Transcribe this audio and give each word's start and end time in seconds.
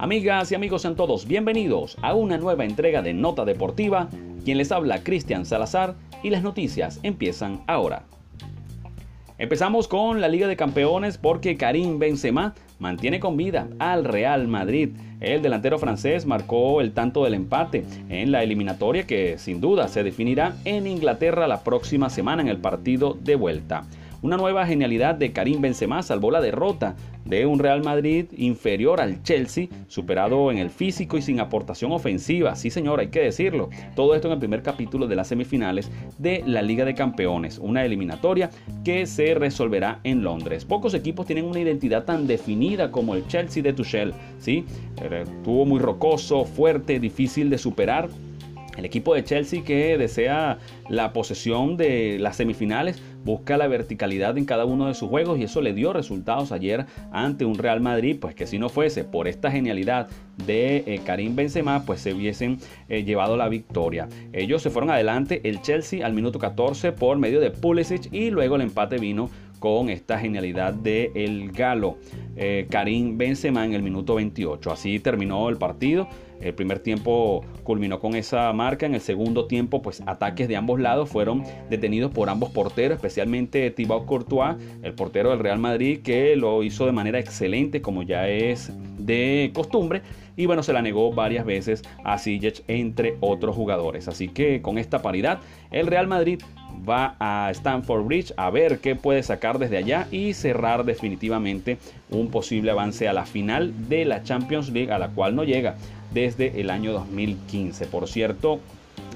Amigas 0.00 0.52
y 0.52 0.54
amigos 0.54 0.82
sean 0.82 0.94
todos 0.94 1.26
bienvenidos 1.26 1.96
a 2.02 2.14
una 2.14 2.38
nueva 2.38 2.64
entrega 2.64 3.02
de 3.02 3.12
Nota 3.14 3.44
Deportiva. 3.44 4.08
Quien 4.44 4.56
les 4.56 4.70
habla 4.70 5.02
Cristian 5.02 5.44
Salazar 5.44 5.96
y 6.22 6.30
las 6.30 6.44
noticias 6.44 7.00
empiezan 7.02 7.62
ahora. 7.66 8.04
Empezamos 9.38 9.88
con 9.88 10.20
la 10.20 10.28
Liga 10.28 10.46
de 10.46 10.54
Campeones 10.54 11.18
porque 11.18 11.56
Karim 11.56 11.98
Benzema 11.98 12.54
mantiene 12.78 13.18
con 13.18 13.36
vida 13.36 13.66
al 13.80 14.04
Real 14.04 14.46
Madrid. 14.46 14.90
El 15.18 15.42
delantero 15.42 15.80
francés 15.80 16.26
marcó 16.26 16.80
el 16.80 16.92
tanto 16.92 17.24
del 17.24 17.34
empate 17.34 17.84
en 18.08 18.30
la 18.30 18.44
eliminatoria 18.44 19.04
que 19.04 19.36
sin 19.36 19.60
duda 19.60 19.88
se 19.88 20.04
definirá 20.04 20.54
en 20.64 20.86
Inglaterra 20.86 21.48
la 21.48 21.64
próxima 21.64 22.08
semana 22.08 22.40
en 22.40 22.48
el 22.48 22.58
partido 22.58 23.18
de 23.20 23.34
vuelta. 23.34 23.82
Una 24.20 24.36
nueva 24.36 24.66
genialidad 24.66 25.14
de 25.14 25.32
Karim 25.32 25.60
Benzema 25.60 26.02
salvó 26.02 26.32
la 26.32 26.40
derrota 26.40 26.96
de 27.24 27.46
un 27.46 27.60
Real 27.60 27.84
Madrid 27.84 28.26
inferior 28.36 29.00
al 29.00 29.22
Chelsea, 29.22 29.68
superado 29.86 30.50
en 30.50 30.58
el 30.58 30.70
físico 30.70 31.16
y 31.16 31.22
sin 31.22 31.38
aportación 31.38 31.92
ofensiva. 31.92 32.56
Sí, 32.56 32.70
señor, 32.70 32.98
hay 32.98 33.08
que 33.08 33.20
decirlo. 33.20 33.68
Todo 33.94 34.16
esto 34.16 34.26
en 34.26 34.32
el 34.32 34.40
primer 34.40 34.62
capítulo 34.62 35.06
de 35.06 35.14
las 35.14 35.28
semifinales 35.28 35.90
de 36.18 36.42
la 36.46 36.62
Liga 36.62 36.84
de 36.84 36.94
Campeones, 36.94 37.58
una 37.58 37.84
eliminatoria 37.84 38.50
que 38.84 39.06
se 39.06 39.34
resolverá 39.34 40.00
en 40.02 40.24
Londres. 40.24 40.64
Pocos 40.64 40.94
equipos 40.94 41.26
tienen 41.26 41.44
una 41.44 41.60
identidad 41.60 42.04
tan 42.04 42.26
definida 42.26 42.90
como 42.90 43.14
el 43.14 43.24
Chelsea 43.28 43.62
de 43.62 43.72
Tuchel, 43.72 44.14
¿sí? 44.40 44.64
Estuvo 44.96 45.64
muy 45.64 45.78
rocoso, 45.78 46.44
fuerte, 46.44 46.98
difícil 46.98 47.50
de 47.50 47.58
superar 47.58 48.08
el 48.78 48.84
equipo 48.84 49.14
de 49.14 49.24
Chelsea 49.24 49.64
que 49.64 49.98
desea 49.98 50.58
la 50.88 51.12
posesión 51.12 51.76
de 51.76 52.18
las 52.20 52.36
semifinales 52.36 53.02
busca 53.24 53.56
la 53.56 53.66
verticalidad 53.66 54.38
en 54.38 54.44
cada 54.44 54.64
uno 54.64 54.86
de 54.86 54.94
sus 54.94 55.08
juegos 55.08 55.38
y 55.38 55.42
eso 55.42 55.60
le 55.60 55.74
dio 55.74 55.92
resultados 55.92 56.52
ayer 56.52 56.86
ante 57.10 57.44
un 57.44 57.56
Real 57.56 57.80
Madrid, 57.80 58.16
pues 58.20 58.34
que 58.34 58.46
si 58.46 58.58
no 58.58 58.68
fuese 58.68 59.04
por 59.04 59.28
esta 59.28 59.50
genialidad 59.50 60.08
de 60.46 60.84
eh, 60.86 61.00
Karim 61.04 61.34
Benzema, 61.34 61.84
pues 61.84 62.00
se 62.00 62.14
hubiesen 62.14 62.58
eh, 62.88 63.02
llevado 63.02 63.36
la 63.36 63.48
victoria. 63.48 64.08
Ellos 64.32 64.62
se 64.62 64.70
fueron 64.70 64.90
adelante, 64.90 65.40
el 65.44 65.60
Chelsea 65.60 66.06
al 66.06 66.12
minuto 66.12 66.38
14 66.38 66.92
por 66.92 67.18
medio 67.18 67.40
de 67.40 67.50
Pulisic 67.50 68.12
y 68.12 68.30
luego 68.30 68.56
el 68.56 68.62
empate 68.62 68.98
vino 68.98 69.28
con 69.58 69.90
esta 69.90 70.18
genialidad 70.18 70.74
de 70.74 71.10
el 71.14 71.52
galo 71.52 71.98
eh, 72.36 72.66
Karim 72.70 73.18
Benzema 73.18 73.64
en 73.64 73.74
el 73.74 73.82
minuto 73.82 74.14
28. 74.14 74.70
Así 74.70 74.98
terminó 75.00 75.48
el 75.48 75.56
partido. 75.56 76.08
El 76.40 76.54
primer 76.54 76.78
tiempo 76.78 77.44
culminó 77.64 77.98
con 77.98 78.14
esa 78.14 78.52
marca. 78.52 78.86
En 78.86 78.94
el 78.94 79.00
segundo 79.00 79.46
tiempo, 79.46 79.82
pues 79.82 80.02
ataques 80.06 80.46
de 80.46 80.56
ambos 80.56 80.78
lados 80.78 81.08
fueron 81.08 81.42
detenidos 81.68 82.12
por 82.12 82.30
ambos 82.30 82.50
porteros, 82.50 82.96
especialmente 82.96 83.70
Thibaut 83.70 84.06
Courtois, 84.06 84.56
el 84.82 84.92
portero 84.94 85.30
del 85.30 85.40
Real 85.40 85.58
Madrid, 85.58 86.00
que 86.02 86.36
lo 86.36 86.62
hizo 86.62 86.86
de 86.86 86.92
manera 86.92 87.18
excelente, 87.18 87.82
como 87.82 88.04
ya 88.04 88.28
es 88.28 88.72
de 88.98 89.50
costumbre. 89.52 90.02
Y 90.38 90.46
bueno, 90.46 90.62
se 90.62 90.72
la 90.72 90.82
negó 90.82 91.12
varias 91.12 91.44
veces 91.44 91.82
a 92.04 92.16
Ziyech, 92.16 92.62
entre 92.68 93.16
otros 93.18 93.56
jugadores. 93.56 94.06
Así 94.06 94.28
que 94.28 94.62
con 94.62 94.78
esta 94.78 95.02
paridad, 95.02 95.40
el 95.72 95.88
Real 95.88 96.06
Madrid 96.06 96.40
va 96.88 97.16
a 97.18 97.50
Stanford 97.50 98.04
Bridge 98.04 98.32
a 98.36 98.48
ver 98.48 98.78
qué 98.78 98.94
puede 98.94 99.24
sacar 99.24 99.58
desde 99.58 99.78
allá 99.78 100.06
y 100.12 100.34
cerrar 100.34 100.84
definitivamente 100.84 101.78
un 102.08 102.30
posible 102.30 102.70
avance 102.70 103.08
a 103.08 103.12
la 103.12 103.26
final 103.26 103.88
de 103.88 104.04
la 104.04 104.22
Champions 104.22 104.70
League 104.70 104.92
a 104.92 105.00
la 105.00 105.08
cual 105.08 105.34
no 105.34 105.42
llega 105.42 105.74
desde 106.14 106.60
el 106.60 106.70
año 106.70 106.92
2015. 106.92 107.86
Por 107.86 108.06
cierto, 108.06 108.60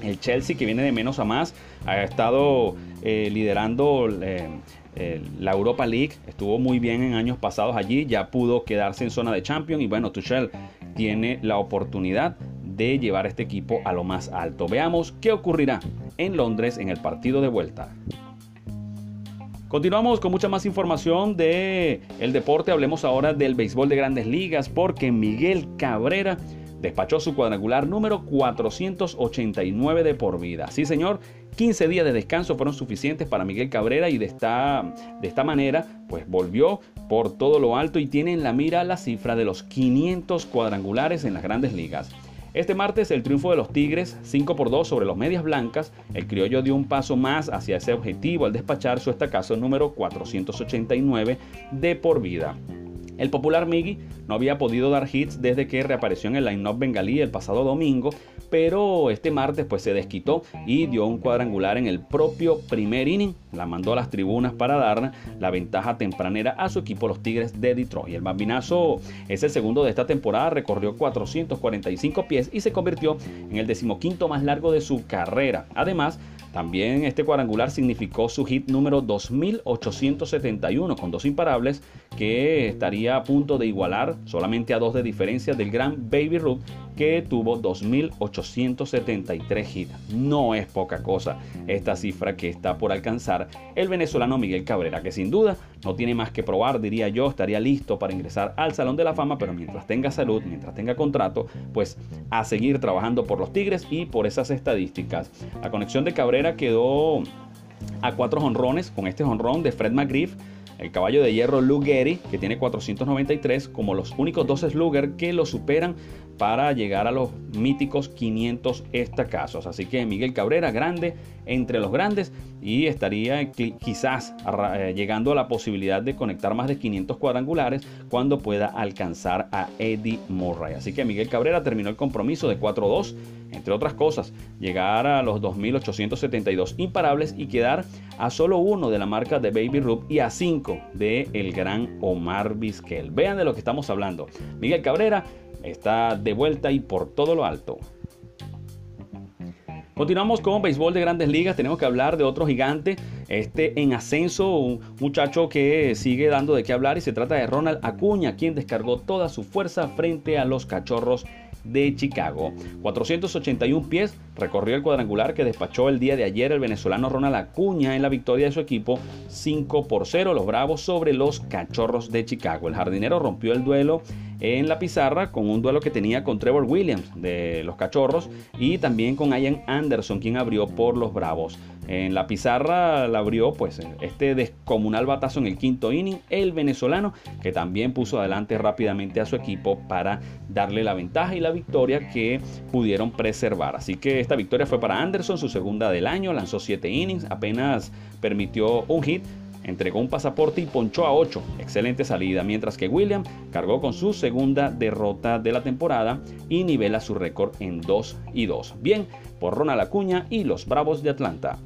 el 0.03 0.19
Chelsea 0.19 0.57
que 0.57 0.65
viene 0.65 0.83
de 0.83 0.91
menos 0.91 1.19
a 1.19 1.23
más 1.23 1.55
ha 1.85 2.03
estado 2.03 2.75
eh, 3.01 3.29
liderando 3.31 4.09
eh, 4.21 4.49
eh, 4.95 5.21
la 5.39 5.53
Europa 5.53 5.87
League, 5.87 6.13
estuvo 6.27 6.59
muy 6.59 6.77
bien 6.77 7.01
en 7.01 7.13
años 7.15 7.37
pasados 7.37 7.75
allí, 7.75 8.05
ya 8.05 8.27
pudo 8.27 8.63
quedarse 8.63 9.03
en 9.03 9.09
zona 9.09 9.31
de 9.31 9.41
Champions 9.41 9.81
y 9.81 9.87
bueno, 9.87 10.11
Tuchel 10.11 10.51
tiene 10.95 11.39
la 11.41 11.57
oportunidad 11.57 12.37
de 12.63 12.99
llevar 12.99 13.27
este 13.27 13.43
equipo 13.43 13.81
a 13.85 13.93
lo 13.93 14.03
más 14.03 14.29
alto. 14.29 14.67
Veamos 14.67 15.13
qué 15.21 15.31
ocurrirá 15.31 15.79
en 16.17 16.37
Londres 16.37 16.77
en 16.77 16.89
el 16.89 16.97
partido 16.97 17.41
de 17.41 17.47
vuelta. 17.47 17.89
Continuamos 19.67 20.19
con 20.19 20.31
mucha 20.31 20.49
más 20.49 20.67
información 20.67 21.35
de 21.35 22.01
el 22.19 22.31
deporte. 22.31 22.71
Hablemos 22.71 23.03
ahora 23.03 23.33
del 23.33 23.55
béisbol 23.55 23.89
de 23.89 23.95
Grandes 23.95 24.27
Ligas 24.27 24.69
porque 24.69 25.11
Miguel 25.11 25.67
Cabrera 25.77 26.37
despachó 26.83 27.19
su 27.21 27.33
cuadrangular 27.33 27.87
número 27.87 28.25
489 28.25 30.03
de 30.03 30.15
por 30.15 30.39
vida. 30.39 30.67
Sí, 30.67 30.85
señor, 30.85 31.21
15 31.55 31.87
días 31.87 32.05
de 32.05 32.11
descanso 32.11 32.57
fueron 32.57 32.73
suficientes 32.73 33.25
para 33.25 33.45
Miguel 33.45 33.69
Cabrera 33.69 34.09
y 34.09 34.17
de 34.17 34.25
esta, 34.25 34.93
de 35.21 35.27
esta 35.27 35.45
manera 35.45 35.87
pues 36.09 36.27
volvió 36.27 36.81
por 37.07 37.37
todo 37.37 37.59
lo 37.59 37.77
alto 37.77 37.99
y 37.99 38.07
tiene 38.07 38.33
en 38.33 38.43
la 38.43 38.51
mira 38.51 38.83
la 38.83 38.97
cifra 38.97 39.37
de 39.37 39.45
los 39.45 39.63
500 39.63 40.45
cuadrangulares 40.45 41.23
en 41.23 41.33
las 41.33 41.43
grandes 41.43 41.73
ligas. 41.73 42.11
Este 42.53 42.75
martes 42.75 43.11
el 43.11 43.23
triunfo 43.23 43.49
de 43.49 43.55
los 43.55 43.71
Tigres 43.71 44.17
5 44.23 44.55
por 44.57 44.69
2 44.69 44.85
sobre 44.85 45.05
los 45.05 45.15
Medias 45.15 45.41
Blancas, 45.41 45.93
el 46.13 46.27
criollo 46.27 46.61
dio 46.61 46.75
un 46.75 46.89
paso 46.89 47.15
más 47.15 47.49
hacia 47.49 47.77
ese 47.77 47.93
objetivo 47.93 48.45
al 48.45 48.53
despachar 48.53 48.99
su 48.99 49.09
estacazo 49.09 49.55
número 49.55 49.93
489 49.93 51.37
de 51.71 51.95
por 51.95 52.21
vida. 52.21 52.57
El 53.17 53.29
popular 53.29 53.65
Miggy 53.67 53.99
no 54.27 54.35
había 54.35 54.57
podido 54.57 54.89
dar 54.89 55.07
hits 55.11 55.41
desde 55.41 55.67
que 55.67 55.83
reapareció 55.83 56.29
en 56.29 56.35
el 56.35 56.45
line-up 56.45 56.79
bengalí 56.79 57.19
el 57.19 57.29
pasado 57.29 57.63
domingo, 57.63 58.09
pero 58.49 59.09
este 59.09 59.31
martes 59.31 59.65
pues 59.65 59.81
se 59.81 59.93
desquitó 59.93 60.43
y 60.65 60.87
dio 60.87 61.05
un 61.05 61.17
cuadrangular 61.19 61.77
en 61.77 61.87
el 61.87 61.99
propio 61.99 62.59
primer 62.69 63.07
inning. 63.07 63.35
La 63.51 63.65
mandó 63.65 63.93
a 63.93 63.95
las 63.95 64.09
tribunas 64.09 64.53
para 64.53 64.77
dar 64.77 65.11
la 65.39 65.49
ventaja 65.51 65.97
tempranera 65.97 66.51
a 66.51 66.69
su 66.69 66.79
equipo 66.79 67.07
los 67.07 67.21
Tigres 67.21 67.59
de 67.59 67.75
Detroit. 67.75 68.15
El 68.15 68.21
bambinazo 68.21 68.99
es 69.27 69.43
el 69.43 69.49
segundo 69.49 69.83
de 69.83 69.89
esta 69.89 70.05
temporada, 70.05 70.49
recorrió 70.49 70.95
445 70.95 72.27
pies 72.27 72.49
y 72.51 72.61
se 72.61 72.71
convirtió 72.71 73.17
en 73.49 73.57
el 73.57 73.67
decimoquinto 73.67 74.27
más 74.27 74.43
largo 74.43 74.71
de 74.71 74.81
su 74.81 75.05
carrera. 75.05 75.67
Además, 75.75 76.19
también 76.53 77.03
este 77.03 77.23
cuadrangular 77.23 77.71
significó 77.71 78.29
su 78.29 78.45
hit 78.45 78.69
número 78.69 79.01
2871 79.01 80.95
con 80.95 81.09
dos 81.09 81.25
imparables 81.25 81.81
que 82.17 82.67
estaría 82.67 83.15
a 83.15 83.23
punto 83.23 83.57
de 83.57 83.67
igualar 83.67 84.17
solamente 84.25 84.73
a 84.73 84.79
dos 84.79 84.93
de 84.93 85.03
diferencia 85.03 85.53
del 85.53 85.71
gran 85.71 86.09
Baby 86.09 86.39
Ruth 86.39 86.59
que 86.95 87.25
tuvo 87.27 87.61
2.873 87.61 89.75
hits. 89.75 90.13
No 90.13 90.55
es 90.55 90.67
poca 90.67 91.01
cosa 91.01 91.39
esta 91.67 91.95
cifra 91.95 92.35
que 92.35 92.49
está 92.49 92.77
por 92.77 92.91
alcanzar 92.91 93.47
el 93.75 93.87
venezolano 93.87 94.37
Miguel 94.37 94.63
Cabrera, 94.63 95.01
que 95.01 95.11
sin 95.11 95.31
duda 95.31 95.57
no 95.83 95.95
tiene 95.95 96.15
más 96.15 96.31
que 96.31 96.43
probar, 96.43 96.79
diría 96.79 97.09
yo, 97.09 97.27
estaría 97.27 97.59
listo 97.59 97.99
para 97.99 98.13
ingresar 98.13 98.53
al 98.57 98.73
Salón 98.73 98.95
de 98.95 99.03
la 99.03 99.13
Fama, 99.13 99.37
pero 99.37 99.53
mientras 99.53 99.87
tenga 99.87 100.11
salud, 100.11 100.41
mientras 100.45 100.75
tenga 100.75 100.95
contrato, 100.95 101.47
pues 101.73 101.97
a 102.29 102.45
seguir 102.45 102.79
trabajando 102.79 103.25
por 103.25 103.39
los 103.39 103.51
Tigres 103.51 103.87
y 103.89 104.05
por 104.05 104.27
esas 104.27 104.51
estadísticas. 104.51 105.31
La 105.61 105.71
conexión 105.71 106.03
de 106.03 106.13
Cabrera 106.13 106.55
quedó 106.55 107.23
a 108.01 108.11
cuatro 108.13 108.41
honrones 108.41 108.91
con 108.91 109.07
este 109.07 109.23
honrón 109.23 109.63
de 109.63 109.71
Fred 109.71 109.91
McGriff 109.91 110.35
el 110.79 110.91
caballo 110.91 111.23
de 111.23 111.33
hierro 111.33 111.61
Luke 111.61 111.85
Gehry, 111.85 112.17
que 112.29 112.37
tiene 112.37 112.57
493, 112.57 113.67
como 113.69 113.93
los 113.93 114.13
únicos 114.17 114.47
dos 114.47 114.61
Slugger 114.61 115.11
que 115.11 115.33
lo 115.33 115.45
superan 115.45 115.95
para 116.37 116.71
llegar 116.73 117.07
a 117.07 117.11
los 117.11 117.29
míticos 117.57 118.09
500 118.09 118.83
estacazos. 118.91 119.67
Así 119.67 119.85
que 119.85 120.05
Miguel 120.05 120.33
Cabrera, 120.33 120.71
grande 120.71 121.15
entre 121.45 121.79
los 121.79 121.91
grandes, 121.91 122.31
y 122.61 122.87
estaría 122.87 123.51
quizás 123.51 124.33
eh, 124.75 124.93
llegando 124.95 125.33
a 125.33 125.35
la 125.35 125.47
posibilidad 125.47 126.01
de 126.01 126.15
conectar 126.15 126.53
más 126.55 126.67
de 126.67 126.77
500 126.77 127.17
cuadrangulares 127.17 127.85
cuando 128.09 128.39
pueda 128.39 128.67
alcanzar 128.67 129.49
a 129.51 129.69
Eddie 129.79 130.19
Murray. 130.29 130.75
Así 130.75 130.93
que 130.93 131.05
Miguel 131.05 131.29
Cabrera 131.29 131.61
terminó 131.61 131.89
el 131.89 131.97
compromiso 131.97 132.47
de 132.47 132.59
4-2 132.59 133.15
entre 133.53 133.73
otras 133.73 133.93
cosas, 133.93 134.33
llegar 134.59 135.07
a 135.07 135.23
los 135.23 135.41
2.872 135.41 136.75
imparables 136.77 137.35
y 137.37 137.47
quedar 137.47 137.85
a 138.17 138.29
solo 138.29 138.57
uno 138.57 138.89
de 138.89 138.99
la 138.99 139.05
marca 139.05 139.39
de 139.39 139.51
Baby 139.51 139.79
Ruth 139.79 140.03
y 140.09 140.19
a 140.19 140.29
cinco 140.29 140.79
de 140.93 141.29
el 141.33 141.53
gran 141.53 141.97
Omar 142.01 142.55
Vizquel. 142.55 143.11
Vean 143.11 143.37
de 143.37 143.45
lo 143.45 143.53
que 143.53 143.59
estamos 143.59 143.89
hablando. 143.89 144.27
Miguel 144.59 144.81
Cabrera 144.81 145.23
está 145.63 146.15
de 146.15 146.33
vuelta 146.33 146.71
y 146.71 146.79
por 146.79 147.13
todo 147.13 147.35
lo 147.35 147.45
alto. 147.45 147.79
Continuamos 149.95 150.41
con 150.41 150.63
béisbol 150.63 150.93
de 150.95 151.01
grandes 151.01 151.29
ligas. 151.29 151.55
Tenemos 151.55 151.77
que 151.77 151.85
hablar 151.85 152.17
de 152.17 152.23
otro 152.23 152.47
gigante, 152.47 152.95
este 153.27 153.79
en 153.79 153.93
ascenso, 153.93 154.57
un 154.57 154.79
muchacho 154.99 155.49
que 155.49 155.93
sigue 155.93 156.29
dando 156.29 156.55
de 156.55 156.63
qué 156.63 156.73
hablar 156.73 156.97
y 156.97 157.01
se 157.01 157.13
trata 157.13 157.35
de 157.35 157.45
Ronald 157.45 157.79
Acuña, 157.83 158.35
quien 158.35 158.55
descargó 158.55 158.97
toda 158.97 159.29
su 159.29 159.43
fuerza 159.43 159.87
frente 159.89 160.39
a 160.39 160.45
los 160.45 160.65
cachorros 160.65 161.27
de 161.63 161.95
Chicago. 161.95 162.53
481 162.81 163.89
pies 163.89 164.15
recorrió 164.35 164.75
el 164.75 164.81
cuadrangular 164.81 165.33
que 165.33 165.45
despachó 165.45 165.89
el 165.89 165.99
día 165.99 166.15
de 166.15 166.23
ayer 166.23 166.51
el 166.51 166.59
venezolano 166.59 167.09
Ronald 167.09 167.35
Acuña 167.35 167.95
en 167.95 168.01
la 168.01 168.09
victoria 168.09 168.47
de 168.47 168.51
su 168.51 168.59
equipo 168.59 168.99
5 169.27 169.87
por 169.87 170.07
0 170.07 170.33
los 170.33 170.45
Bravos 170.45 170.81
sobre 170.81 171.13
los 171.13 171.39
Cachorros 171.39 172.11
de 172.11 172.25
Chicago. 172.25 172.67
El 172.67 172.75
jardinero 172.75 173.19
rompió 173.19 173.53
el 173.53 173.63
duelo 173.63 174.01
en 174.43 174.67
la 174.67 174.77
pizarra 174.77 175.31
con 175.31 175.49
un 175.49 175.61
duelo 175.61 175.79
que 175.79 175.89
tenía 175.89 176.23
con 176.23 176.37
Trevor 176.37 176.65
Williams 176.65 177.09
de 177.15 177.63
los 177.63 177.77
Cachorros 177.77 178.29
y 178.59 178.77
también 178.77 179.15
con 179.15 179.29
Ian 179.31 179.63
Anderson, 179.67 180.19
quien 180.19 180.37
abrió 180.37 180.67
por 180.67 180.97
los 180.97 181.13
Bravos. 181.13 181.57
En 181.87 182.13
la 182.13 182.27
pizarra 182.27 183.07
la 183.07 183.19
abrió 183.19 183.53
pues 183.53 183.81
este 184.01 184.35
descomunal 184.35 185.05
batazo 185.05 185.39
en 185.39 185.47
el 185.47 185.57
quinto 185.57 185.91
inning, 185.91 186.19
el 186.29 186.51
venezolano 186.51 187.13
que 187.41 187.51
también 187.53 187.93
puso 187.93 188.19
adelante 188.19 188.57
rápidamente 188.57 189.21
a 189.21 189.25
su 189.25 189.37
equipo 189.37 189.79
para 189.87 190.19
darle 190.49 190.83
la 190.83 190.93
ventaja 190.93 191.35
y 191.35 191.39
la 191.39 191.51
victoria 191.51 192.09
que 192.09 192.41
pudieron 192.71 193.11
preservar. 193.11 193.77
Así 193.77 193.95
que 193.95 194.19
esta 194.19 194.35
victoria 194.35 194.65
fue 194.65 194.79
para 194.79 195.01
Anderson, 195.01 195.37
su 195.37 195.47
segunda 195.47 195.89
del 195.89 196.07
año, 196.07 196.33
lanzó 196.33 196.59
7 196.59 196.89
innings, 196.89 197.25
apenas 197.29 197.93
permitió 198.19 198.83
un 198.87 199.03
hit, 199.03 199.23
entregó 199.63 199.99
un 199.99 200.09
pasaporte 200.09 200.61
y 200.61 200.65
ponchó 200.65 201.05
a 201.05 201.13
8. 201.13 201.41
Excelente 201.59 202.03
salida, 202.05 202.43
mientras 202.43 202.77
que 202.77 202.87
William 202.87 203.23
cargó 203.51 203.81
con 203.81 203.93
su 203.93 204.13
segunda 204.13 204.69
derrota 204.69 205.39
de 205.39 205.51
la 205.51 205.63
temporada 205.63 206.19
y 206.49 206.63
nivela 206.63 206.99
su 206.99 207.13
récord 207.13 207.51
en 207.59 207.81
2 207.81 208.17
y 208.33 208.45
2. 208.45 208.75
Bien, 208.81 209.07
por 209.39 209.55
Ronald 209.57 209.81
Acuña 209.81 210.25
y 210.29 210.43
los 210.43 210.65
Bravos 210.65 211.03
de 211.03 211.09
Atlanta. 211.09 211.57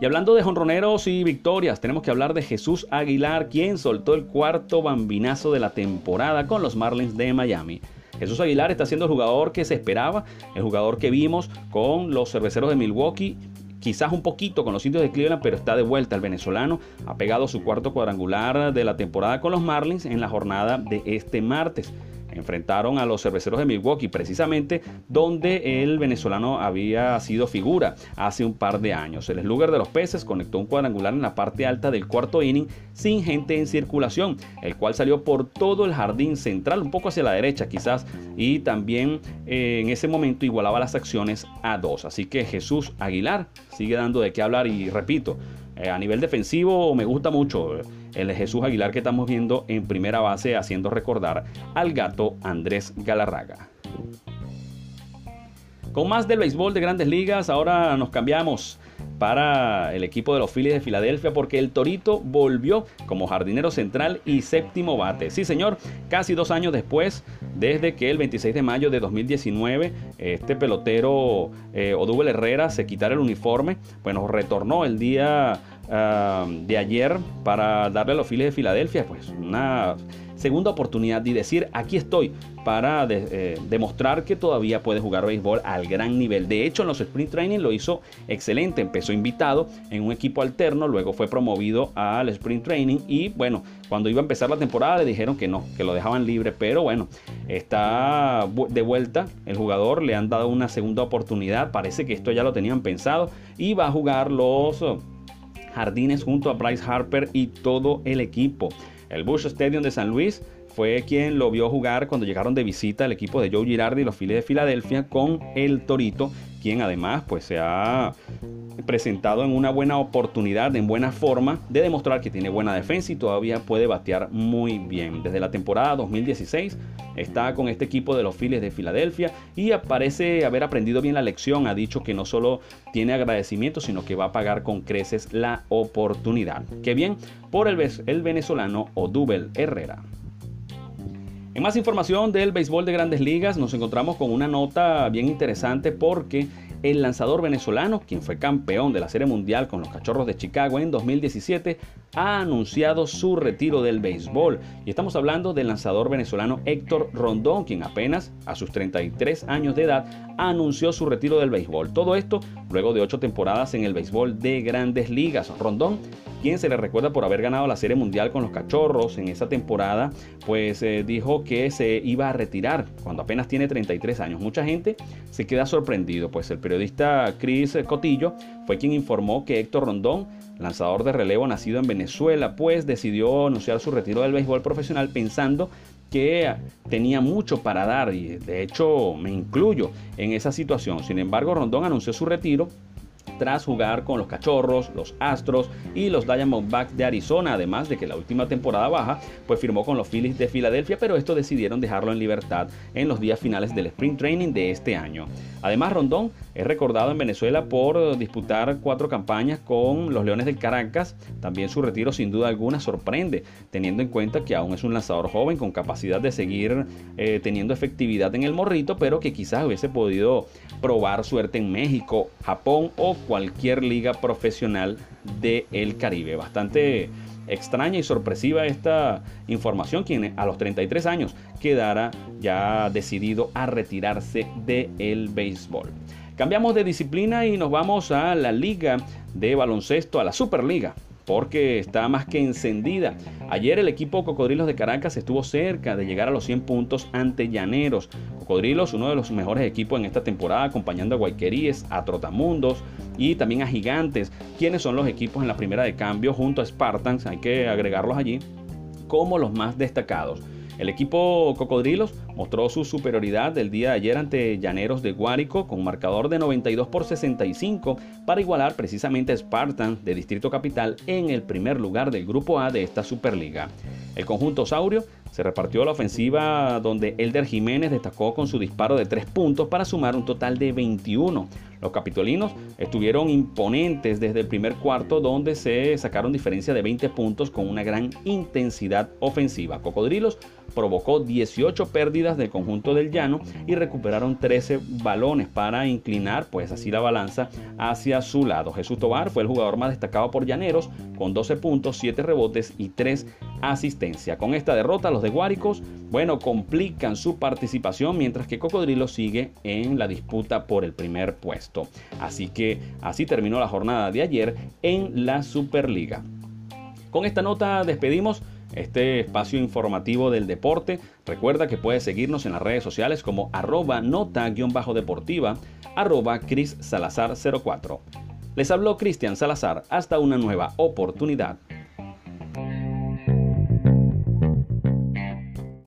Y 0.00 0.04
hablando 0.04 0.34
de 0.34 0.42
jonroneros 0.42 1.06
y 1.06 1.22
victorias, 1.22 1.80
tenemos 1.80 2.02
que 2.02 2.10
hablar 2.10 2.34
de 2.34 2.42
Jesús 2.42 2.88
Aguilar, 2.90 3.48
quien 3.48 3.78
soltó 3.78 4.14
el 4.14 4.24
cuarto 4.24 4.82
bambinazo 4.82 5.52
de 5.52 5.60
la 5.60 5.70
temporada 5.70 6.48
con 6.48 6.60
los 6.60 6.74
Marlins 6.74 7.16
de 7.16 7.32
Miami. 7.32 7.80
Jesús 8.18 8.40
Aguilar 8.40 8.72
está 8.72 8.84
siendo 8.84 9.06
el 9.06 9.12
jugador 9.12 9.52
que 9.52 9.64
se 9.64 9.74
esperaba, 9.74 10.24
el 10.54 10.62
jugador 10.62 10.98
que 10.98 11.10
vimos 11.10 11.50
con 11.70 12.12
los 12.12 12.30
cerveceros 12.30 12.70
de 12.70 12.76
Milwaukee 12.76 13.36
quizás 13.82 14.12
un 14.12 14.22
poquito 14.22 14.64
con 14.64 14.72
los 14.72 14.86
indios 14.86 15.02
de 15.02 15.10
Cleveland, 15.10 15.42
pero 15.42 15.56
está 15.56 15.76
de 15.76 15.82
vuelta 15.82 16.14
el 16.14 16.22
venezolano. 16.22 16.78
Ha 17.04 17.16
pegado 17.16 17.48
su 17.48 17.64
cuarto 17.64 17.92
cuadrangular 17.92 18.72
de 18.72 18.84
la 18.84 18.96
temporada 18.96 19.40
con 19.40 19.52
los 19.52 19.60
Marlins 19.60 20.06
en 20.06 20.20
la 20.20 20.28
jornada 20.28 20.78
de 20.78 21.02
este 21.04 21.42
martes 21.42 21.92
enfrentaron 22.32 22.98
a 22.98 23.06
los 23.06 23.22
cerveceros 23.22 23.58
de 23.58 23.66
Milwaukee, 23.66 24.08
precisamente 24.08 24.82
donde 25.08 25.82
el 25.82 25.98
venezolano 25.98 26.60
había 26.60 27.18
sido 27.20 27.46
figura 27.46 27.94
hace 28.16 28.44
un 28.44 28.54
par 28.54 28.80
de 28.80 28.94
años. 28.94 29.28
El 29.28 29.40
slugger 29.40 29.70
de 29.70 29.78
los 29.78 29.88
peces 29.88 30.24
conectó 30.24 30.58
un 30.58 30.66
cuadrangular 30.66 31.14
en 31.14 31.22
la 31.22 31.34
parte 31.34 31.66
alta 31.66 31.90
del 31.90 32.06
cuarto 32.06 32.42
inning 32.42 32.68
sin 32.92 33.22
gente 33.22 33.58
en 33.58 33.66
circulación, 33.66 34.36
el 34.62 34.76
cual 34.76 34.94
salió 34.94 35.24
por 35.24 35.48
todo 35.48 35.84
el 35.84 35.94
jardín 35.94 36.36
central, 36.36 36.82
un 36.82 36.90
poco 36.90 37.08
hacia 37.08 37.22
la 37.22 37.32
derecha 37.32 37.68
quizás, 37.68 38.06
y 38.36 38.60
también 38.60 39.20
eh, 39.46 39.80
en 39.82 39.90
ese 39.90 40.08
momento 40.08 40.44
igualaba 40.44 40.80
las 40.80 40.94
acciones 40.94 41.46
a 41.62 41.78
dos. 41.78 42.04
Así 42.04 42.26
que 42.26 42.44
Jesús 42.44 42.92
Aguilar 42.98 43.46
sigue 43.76 43.96
dando 43.96 44.20
de 44.20 44.32
qué 44.32 44.42
hablar 44.42 44.66
y 44.66 44.90
repito, 44.90 45.36
eh, 45.76 45.88
a 45.88 45.98
nivel 45.98 46.20
defensivo 46.20 46.94
me 46.94 47.04
gusta 47.04 47.30
mucho 47.30 47.80
el 48.14 48.32
Jesús 48.32 48.62
Aguilar 48.62 48.90
que 48.90 48.98
estamos 48.98 49.28
viendo 49.28 49.64
en 49.68 49.86
primera 49.86 50.20
base 50.20 50.56
haciendo 50.56 50.90
recordar 50.90 51.44
al 51.74 51.92
gato 51.92 52.36
Andrés 52.42 52.92
Galarraga. 52.96 53.68
Con 55.92 56.08
más 56.08 56.26
del 56.26 56.38
béisbol 56.38 56.72
de 56.72 56.80
grandes 56.80 57.06
ligas, 57.06 57.50
ahora 57.50 57.96
nos 57.98 58.08
cambiamos 58.08 58.78
para 59.18 59.94
el 59.94 60.04
equipo 60.04 60.32
de 60.34 60.40
los 60.40 60.50
Phillies 60.50 60.74
de 60.74 60.80
Filadelfia 60.80 61.32
porque 61.32 61.58
el 61.58 61.70
Torito 61.70 62.18
volvió 62.18 62.86
como 63.06 63.26
jardinero 63.26 63.70
central 63.70 64.20
y 64.24 64.42
séptimo 64.42 64.96
bate. 64.96 65.30
Sí, 65.30 65.44
señor, 65.44 65.76
casi 66.08 66.34
dos 66.34 66.50
años 66.50 66.72
después, 66.72 67.22
desde 67.54 67.94
que 67.94 68.10
el 68.10 68.18
26 68.18 68.54
de 68.54 68.62
mayo 68.62 68.90
de 68.90 69.00
2019 69.00 69.92
este 70.18 70.56
pelotero 70.56 71.50
eh, 71.72 71.94
Odubel 71.94 72.28
Herrera 72.28 72.70
se 72.70 72.86
quitara 72.86 73.14
el 73.14 73.20
uniforme, 73.20 73.76
bueno, 74.02 74.26
retornó 74.26 74.84
el 74.84 74.98
día 74.98 75.60
ah, 75.90 76.46
de 76.48 76.78
ayer 76.78 77.18
para 77.44 77.90
darle 77.90 78.12
a 78.12 78.16
los 78.16 78.26
Phillies 78.26 78.46
de 78.46 78.52
Filadelfia 78.52 79.04
pues 79.06 79.28
una 79.28 79.96
segunda 80.42 80.70
oportunidad 80.72 81.24
y 81.24 81.32
decir 81.32 81.68
aquí 81.72 81.96
estoy 81.96 82.32
para 82.64 83.06
eh, 83.08 83.58
demostrar 83.68 84.24
que 84.24 84.36
todavía 84.36 84.82
puede 84.82 85.00
jugar 85.00 85.26
béisbol 85.26 85.60
al 85.64 85.86
gran 85.86 86.18
nivel. 86.18 86.48
De 86.48 86.66
hecho, 86.66 86.82
en 86.82 86.88
los 86.88 87.00
sprint 87.00 87.30
training 87.30 87.58
lo 87.58 87.72
hizo 87.72 88.02
excelente. 88.28 88.82
Empezó 88.82 89.12
invitado 89.12 89.68
en 89.90 90.02
un 90.02 90.12
equipo 90.12 90.42
alterno, 90.42 90.88
luego 90.88 91.12
fue 91.12 91.28
promovido 91.28 91.92
al 91.94 92.28
sprint 92.28 92.64
training 92.64 92.98
y 93.08 93.30
bueno, 93.30 93.62
cuando 93.88 94.08
iba 94.08 94.20
a 94.20 94.22
empezar 94.22 94.50
la 94.50 94.56
temporada 94.56 94.98
le 94.98 95.04
dijeron 95.04 95.36
que 95.36 95.48
no, 95.48 95.64
que 95.76 95.84
lo 95.84 95.94
dejaban 95.94 96.26
libre, 96.26 96.52
pero 96.52 96.82
bueno, 96.82 97.08
está 97.48 98.48
de 98.68 98.82
vuelta 98.82 99.26
el 99.46 99.56
jugador, 99.56 100.02
le 100.02 100.14
han 100.14 100.28
dado 100.28 100.48
una 100.48 100.68
segunda 100.68 101.02
oportunidad, 101.02 101.70
parece 101.72 102.06
que 102.06 102.12
esto 102.12 102.32
ya 102.32 102.42
lo 102.42 102.52
tenían 102.52 102.80
pensado 102.80 103.30
y 103.58 103.74
va 103.74 103.88
a 103.88 103.92
jugar 103.92 104.30
los 104.30 104.82
jardines 105.74 106.24
junto 106.24 106.50
a 106.50 106.54
Bryce 106.54 106.82
Harper 106.86 107.28
y 107.32 107.48
todo 107.48 108.02
el 108.04 108.20
equipo. 108.20 108.68
El 109.08 109.24
Bush 109.24 109.46
Stadium 109.46 109.82
de 109.82 109.90
San 109.90 110.08
Luis 110.08 110.42
fue 110.68 111.04
quien 111.06 111.38
lo 111.38 111.50
vio 111.50 111.68
jugar 111.68 112.08
cuando 112.08 112.26
llegaron 112.26 112.54
de 112.54 112.64
visita 112.64 113.04
el 113.04 113.12
equipo 113.12 113.40
de 113.40 113.50
Joe 113.50 113.66
Girardi 113.66 114.02
y 114.02 114.04
los 114.04 114.16
Phillies 114.16 114.36
de 114.36 114.42
Filadelfia 114.42 115.08
con 115.08 115.40
el 115.54 115.84
Torito, 115.84 116.32
quien 116.62 116.80
además 116.80 117.24
pues 117.26 117.44
se 117.44 117.58
ha 117.58 118.12
presentado 118.86 119.44
en 119.44 119.50
una 119.50 119.70
buena 119.70 119.98
oportunidad, 119.98 120.74
en 120.76 120.86
buena 120.86 121.10
forma 121.10 121.58
de 121.68 121.82
demostrar 121.82 122.20
que 122.20 122.30
tiene 122.30 122.48
buena 122.48 122.74
defensa 122.74 123.12
y 123.12 123.16
todavía 123.16 123.58
puede 123.58 123.86
batear 123.86 124.30
muy 124.30 124.78
bien. 124.78 125.22
Desde 125.22 125.40
la 125.40 125.50
temporada 125.50 125.96
2016 125.96 126.78
está 127.16 127.54
con 127.54 127.68
este 127.68 127.84
equipo 127.84 128.16
de 128.16 128.22
los 128.22 128.36
Phillies 128.36 128.60
de 128.60 128.70
Filadelfia 128.70 129.32
y 129.56 129.72
parece 129.88 130.44
haber 130.44 130.62
aprendido 130.62 131.02
bien 131.02 131.14
la 131.14 131.22
lección. 131.22 131.66
Ha 131.66 131.74
dicho 131.74 132.02
que 132.02 132.14
no 132.14 132.24
solo 132.24 132.60
tiene 132.92 133.12
agradecimiento, 133.12 133.80
sino 133.80 134.04
que 134.04 134.14
va 134.14 134.26
a 134.26 134.32
pagar 134.32 134.62
con 134.62 134.82
creces 134.82 135.32
la 135.32 135.64
oportunidad. 135.68 136.62
Qué 136.82 136.94
bien 136.94 137.16
por 137.50 137.66
el, 137.66 137.78
el 138.06 138.22
venezolano 138.22 138.88
Odubel 138.94 139.50
Herrera. 139.54 140.02
En 141.54 141.62
más 141.62 141.76
información 141.76 142.32
del 142.32 142.50
béisbol 142.50 142.86
de 142.86 142.92
grandes 142.92 143.20
ligas, 143.20 143.58
nos 143.58 143.74
encontramos 143.74 144.16
con 144.16 144.30
una 144.32 144.48
nota 144.48 145.06
bien 145.10 145.28
interesante 145.28 145.92
porque 145.92 146.48
el 146.82 147.02
lanzador 147.02 147.42
venezolano, 147.42 148.00
quien 148.00 148.22
fue 148.22 148.38
campeón 148.38 148.92
de 148.92 149.00
la 149.00 149.08
Serie 149.08 149.26
Mundial 149.26 149.68
con 149.68 149.80
los 149.80 149.88
Cachorros 149.88 150.26
de 150.26 150.36
Chicago 150.36 150.78
en 150.78 150.90
2017, 150.90 151.78
ha 152.14 152.40
anunciado 152.40 153.06
su 153.06 153.36
retiro 153.36 153.82
del 153.82 154.00
béisbol. 154.00 154.60
Y 154.84 154.90
estamos 154.90 155.16
hablando 155.16 155.54
del 155.54 155.68
lanzador 155.68 156.10
venezolano 156.10 156.60
Héctor 156.64 157.10
Rondón, 157.12 157.64
quien 157.64 157.82
apenas 157.82 158.32
a 158.46 158.54
sus 158.54 158.70
33 158.70 159.44
años 159.44 159.74
de 159.74 159.84
edad 159.84 160.04
anunció 160.38 160.92
su 160.92 161.06
retiro 161.06 161.38
del 161.38 161.50
béisbol. 161.50 161.92
Todo 161.92 162.16
esto 162.16 162.40
luego 162.70 162.92
de 162.92 163.00
ocho 163.00 163.18
temporadas 163.18 163.74
en 163.74 163.84
el 163.84 163.94
béisbol 163.94 164.38
de 164.38 164.62
grandes 164.62 165.10
ligas. 165.10 165.52
Rondón 165.58 165.98
quien 166.42 166.58
se 166.58 166.68
le 166.68 166.76
recuerda 166.76 167.12
por 167.12 167.24
haber 167.24 167.40
ganado 167.40 167.68
la 167.68 167.76
Serie 167.76 167.96
Mundial 167.96 168.32
con 168.32 168.42
los 168.42 168.50
Cachorros 168.50 169.16
en 169.16 169.28
esa 169.28 169.48
temporada, 169.48 170.10
pues 170.44 170.82
eh, 170.82 171.04
dijo 171.06 171.44
que 171.44 171.70
se 171.70 172.02
iba 172.04 172.28
a 172.28 172.32
retirar 172.32 172.86
cuando 173.04 173.22
apenas 173.22 173.46
tiene 173.46 173.68
33 173.68 174.18
años. 174.20 174.40
Mucha 174.40 174.64
gente 174.64 174.96
se 175.30 175.46
queda 175.46 175.66
sorprendido, 175.66 176.30
pues 176.30 176.50
el 176.50 176.58
periodista 176.72 177.34
Chris 177.38 177.76
Cotillo 177.86 178.32
fue 178.66 178.78
quien 178.78 178.92
informó 178.92 179.44
que 179.44 179.60
Héctor 179.60 179.84
Rondón 179.84 180.26
lanzador 180.58 181.04
de 181.04 181.12
relevo 181.12 181.46
nacido 181.46 181.80
en 181.80 181.86
Venezuela, 181.86 182.56
pues 182.56 182.86
decidió 182.86 183.48
anunciar 183.48 183.78
su 183.80 183.90
retiro 183.90 184.22
del 184.22 184.32
béisbol 184.32 184.62
profesional 184.62 185.10
pensando 185.10 185.68
que 186.10 186.54
tenía 186.88 187.20
mucho 187.20 187.62
para 187.62 187.84
dar 187.84 188.14
y 188.14 188.36
de 188.36 188.62
hecho 188.62 189.14
me 189.14 189.30
incluyo 189.30 189.90
en 190.16 190.32
esa 190.32 190.52
situación. 190.52 191.02
Sin 191.04 191.18
embargo, 191.18 191.54
Rondón 191.54 191.84
anunció 191.84 192.12
su 192.12 192.24
retiro 192.24 192.68
tras 193.38 193.64
jugar 193.64 194.04
con 194.04 194.18
los 194.18 194.26
Cachorros, 194.26 194.90
los 194.94 195.14
Astros 195.20 195.68
y 195.94 196.10
los 196.10 196.26
Diamondbacks 196.26 196.96
de 196.96 197.04
Arizona, 197.04 197.54
además 197.54 197.88
de 197.88 197.96
que 197.96 198.06
la 198.06 198.16
última 198.16 198.48
temporada 198.48 198.88
baja 198.88 199.20
pues 199.46 199.60
firmó 199.60 199.84
con 199.84 199.96
los 199.96 200.08
Phillies 200.08 200.38
de 200.38 200.48
Filadelfia, 200.48 200.98
pero 200.98 201.16
esto 201.16 201.34
decidieron 201.34 201.80
dejarlo 201.80 202.12
en 202.12 202.18
libertad 202.18 202.68
en 202.94 203.08
los 203.08 203.20
días 203.20 203.40
finales 203.40 203.74
del 203.74 203.86
Spring 203.86 204.16
Training 204.16 204.52
de 204.52 204.70
este 204.70 204.96
año. 204.96 205.26
Además, 205.62 205.92
Rondón 205.92 206.32
es 206.54 206.66
recordado 206.66 207.12
en 207.12 207.18
Venezuela 207.18 207.64
por 207.64 208.18
disputar 208.18 208.78
cuatro 208.80 209.08
campañas 209.08 209.60
con 209.60 210.12
los 210.12 210.24
Leones 210.24 210.46
del 210.46 210.58
Caracas. 210.58 211.14
También 211.40 211.68
su 211.68 211.82
retiro 211.82 212.12
sin 212.12 212.30
duda 212.30 212.48
alguna 212.48 212.80
sorprende, 212.80 213.44
teniendo 213.70 214.02
en 214.02 214.08
cuenta 214.08 214.44
que 214.44 214.54
aún 214.54 214.74
es 214.74 214.84
un 214.84 214.92
lanzador 214.92 215.28
joven 215.28 215.56
con 215.56 215.72
capacidad 215.72 216.20
de 216.20 216.32
seguir 216.32 216.86
eh, 217.16 217.40
teniendo 217.42 217.72
efectividad 217.72 218.34
en 218.34 218.42
el 218.42 218.52
morrito, 218.52 218.96
pero 218.96 219.20
que 219.20 219.32
quizás 219.32 219.64
hubiese 219.64 219.88
podido 219.88 220.46
probar 220.80 221.24
suerte 221.24 221.58
en 221.58 221.70
México, 221.70 222.28
Japón 222.44 222.90
o 222.96 223.14
cualquier 223.26 223.82
liga 223.82 224.12
profesional 224.14 224.98
del 225.40 225.96
Caribe. 225.96 226.36
Bastante 226.36 227.10
extraña 227.48 227.98
y 227.98 228.02
sorpresiva 228.02 228.66
esta 228.66 229.22
información, 229.48 230.04
quien 230.04 230.32
a 230.38 230.46
los 230.46 230.58
33 230.58 231.06
años 231.06 231.34
quedará 231.60 232.10
ya 232.40 232.90
decidido 232.90 233.50
a 233.54 233.66
retirarse 233.66 234.46
del 234.64 235.28
béisbol. 235.28 235.90
Cambiamos 236.36 236.74
de 236.74 236.84
disciplina 236.84 237.46
y 237.46 237.56
nos 237.56 237.70
vamos 237.70 238.10
a 238.10 238.34
la 238.34 238.52
liga 238.52 238.96
de 239.34 239.54
baloncesto, 239.54 240.18
a 240.20 240.24
la 240.24 240.32
Superliga 240.32 240.94
porque 241.32 241.78
está 241.78 242.06
más 242.08 242.26
que 242.26 242.38
encendida. 242.38 243.14
Ayer 243.48 243.78
el 243.78 243.88
equipo 243.88 244.22
Cocodrilos 244.22 244.66
de 244.66 244.74
Caracas 244.74 245.16
estuvo 245.16 245.42
cerca 245.42 245.96
de 245.96 246.04
llegar 246.04 246.28
a 246.28 246.30
los 246.30 246.44
100 246.44 246.60
puntos 246.60 247.08
ante 247.12 247.48
Llaneros. 247.48 248.10
Cocodrilos, 248.40 248.92
uno 248.92 249.08
de 249.08 249.14
los 249.14 249.30
mejores 249.30 249.66
equipos 249.66 249.98
en 249.98 250.04
esta 250.04 250.22
temporada, 250.22 250.64
acompañando 250.64 251.14
a 251.14 251.18
Guayqueríes, 251.18 251.86
a 251.88 252.04
Trotamundos 252.04 252.84
y 253.16 253.36
también 253.36 253.62
a 253.62 253.66
Gigantes, 253.66 254.30
quienes 254.58 254.82
son 254.82 254.94
los 254.94 255.06
equipos 255.06 255.40
en 255.40 255.48
la 255.48 255.56
primera 255.56 255.84
de 255.84 255.94
cambio 255.94 256.34
junto 256.34 256.60
a 256.60 256.66
Spartans, 256.66 257.24
hay 257.24 257.38
que 257.38 257.66
agregarlos 257.66 258.18
allí, 258.18 258.38
como 259.08 259.38
los 259.38 259.54
más 259.54 259.78
destacados. 259.78 260.42
El 260.78 260.88
equipo 260.88 261.54
Cocodrilos 261.56 262.14
mostró 262.34 262.68
su 262.68 262.84
superioridad 262.84 263.56
el 263.58 263.70
día 263.70 263.90
de 263.90 263.96
ayer 263.96 264.16
ante 264.16 264.58
Llaneros 264.58 265.02
de 265.02 265.12
Guárico 265.12 265.66
con 265.66 265.84
marcador 265.84 266.28
de 266.28 266.38
92 266.38 266.88
por 266.88 267.04
65 267.04 267.98
para 268.24 268.40
igualar 268.40 268.74
precisamente 268.74 269.32
a 269.32 269.36
Spartan 269.36 269.98
de 270.02 270.14
Distrito 270.14 270.50
Capital 270.50 270.96
en 271.06 271.30
el 271.30 271.42
primer 271.42 271.78
lugar 271.78 272.10
del 272.10 272.26
Grupo 272.26 272.58
A 272.58 272.70
de 272.70 272.82
esta 272.82 273.02
Superliga. 273.02 273.68
El 274.16 274.24
conjunto 274.24 274.66
Saurio 274.66 275.04
se 275.30 275.42
repartió 275.42 275.84
la 275.84 275.92
ofensiva 275.92 276.80
donde 276.80 277.14
Elder 277.18 277.46
Jiménez 277.46 277.90
destacó 277.90 278.34
con 278.34 278.46
su 278.46 278.58
disparo 278.58 278.96
de 278.96 279.06
3 279.06 279.26
puntos 279.26 279.68
para 279.68 279.84
sumar 279.84 280.16
un 280.16 280.24
total 280.24 280.58
de 280.58 280.72
21. 280.72 281.48
Los 281.82 281.90
capitolinos 281.90 282.52
estuvieron 282.78 283.28
imponentes 283.28 284.20
desde 284.20 284.40
el 284.40 284.46
primer 284.46 284.76
cuarto 284.76 285.20
donde 285.20 285.56
se 285.56 285.98
sacaron 285.98 286.32
diferencia 286.32 286.72
de 286.72 286.80
20 286.80 287.08
puntos 287.08 287.50
con 287.50 287.68
una 287.68 287.82
gran 287.82 288.10
intensidad 288.24 289.10
ofensiva. 289.18 289.82
Cocodrilos 289.82 290.38
provocó 290.74 291.20
18 291.20 291.88
pérdidas 291.88 292.36
del 292.36 292.50
conjunto 292.50 292.94
del 292.94 293.10
llano 293.10 293.40
y 293.66 293.74
recuperaron 293.74 294.38
13 294.38 294.78
balones 295.02 295.48
para 295.48 295.86
inclinar 295.86 296.46
pues 296.50 296.70
así 296.70 296.90
la 296.92 297.00
balanza 297.00 297.50
hacia 297.78 298.22
su 298.22 298.46
lado. 298.46 298.72
Jesús 298.72 298.98
Tobar 298.98 299.30
fue 299.30 299.42
el 299.42 299.48
jugador 299.48 299.76
más 299.76 299.90
destacado 299.90 300.30
por 300.30 300.46
Llaneros 300.46 300.88
con 301.18 301.34
12 301.34 301.56
puntos, 301.56 301.98
7 301.98 302.22
rebotes 302.22 302.74
y 302.78 302.90
3 302.90 303.26
asistencias. 303.60 304.38
Con 304.38 304.54
esta 304.54 304.74
derrota 304.74 305.10
los 305.10 305.22
de 305.22 305.30
Guáricos, 305.30 305.82
bueno, 306.12 306.38
complican 306.38 307.16
su 307.16 307.38
participación 307.38 308.18
mientras 308.18 308.46
que 308.46 308.58
Cocodrilo 308.58 309.08
sigue 309.08 309.52
en 309.64 309.98
la 309.98 310.06
disputa 310.06 310.66
por 310.66 310.84
el 310.84 310.92
primer 310.92 311.36
puesto. 311.36 311.88
Así 312.20 312.48
que 312.48 312.80
así 313.00 313.24
terminó 313.24 313.58
la 313.58 313.66
jornada 313.66 314.10
de 314.12 314.20
ayer 314.20 314.54
en 314.82 315.24
la 315.24 315.42
Superliga. 315.42 316.22
Con 317.10 317.24
esta 317.24 317.40
nota 317.40 317.82
despedimos 317.84 318.42
este 318.74 319.20
espacio 319.20 319.58
informativo 319.58 320.30
del 320.30 320.46
deporte. 320.46 321.00
Recuerda 321.24 321.66
que 321.66 321.78
puedes 321.78 322.02
seguirnos 322.02 322.44
en 322.44 322.52
las 322.52 322.60
redes 322.60 322.84
sociales 322.84 323.22
como 323.22 323.48
arroba 323.54 324.02
nota-deportiva, 324.02 325.56
arroba 325.96 326.40
Cris 326.40 326.76
Salazar 326.80 327.36
04. 327.36 328.02
Les 328.54 328.70
habló 328.70 328.98
Cristian 328.98 329.34
Salazar. 329.34 329.84
Hasta 329.88 330.18
una 330.18 330.36
nueva 330.36 330.74
oportunidad. 330.76 331.56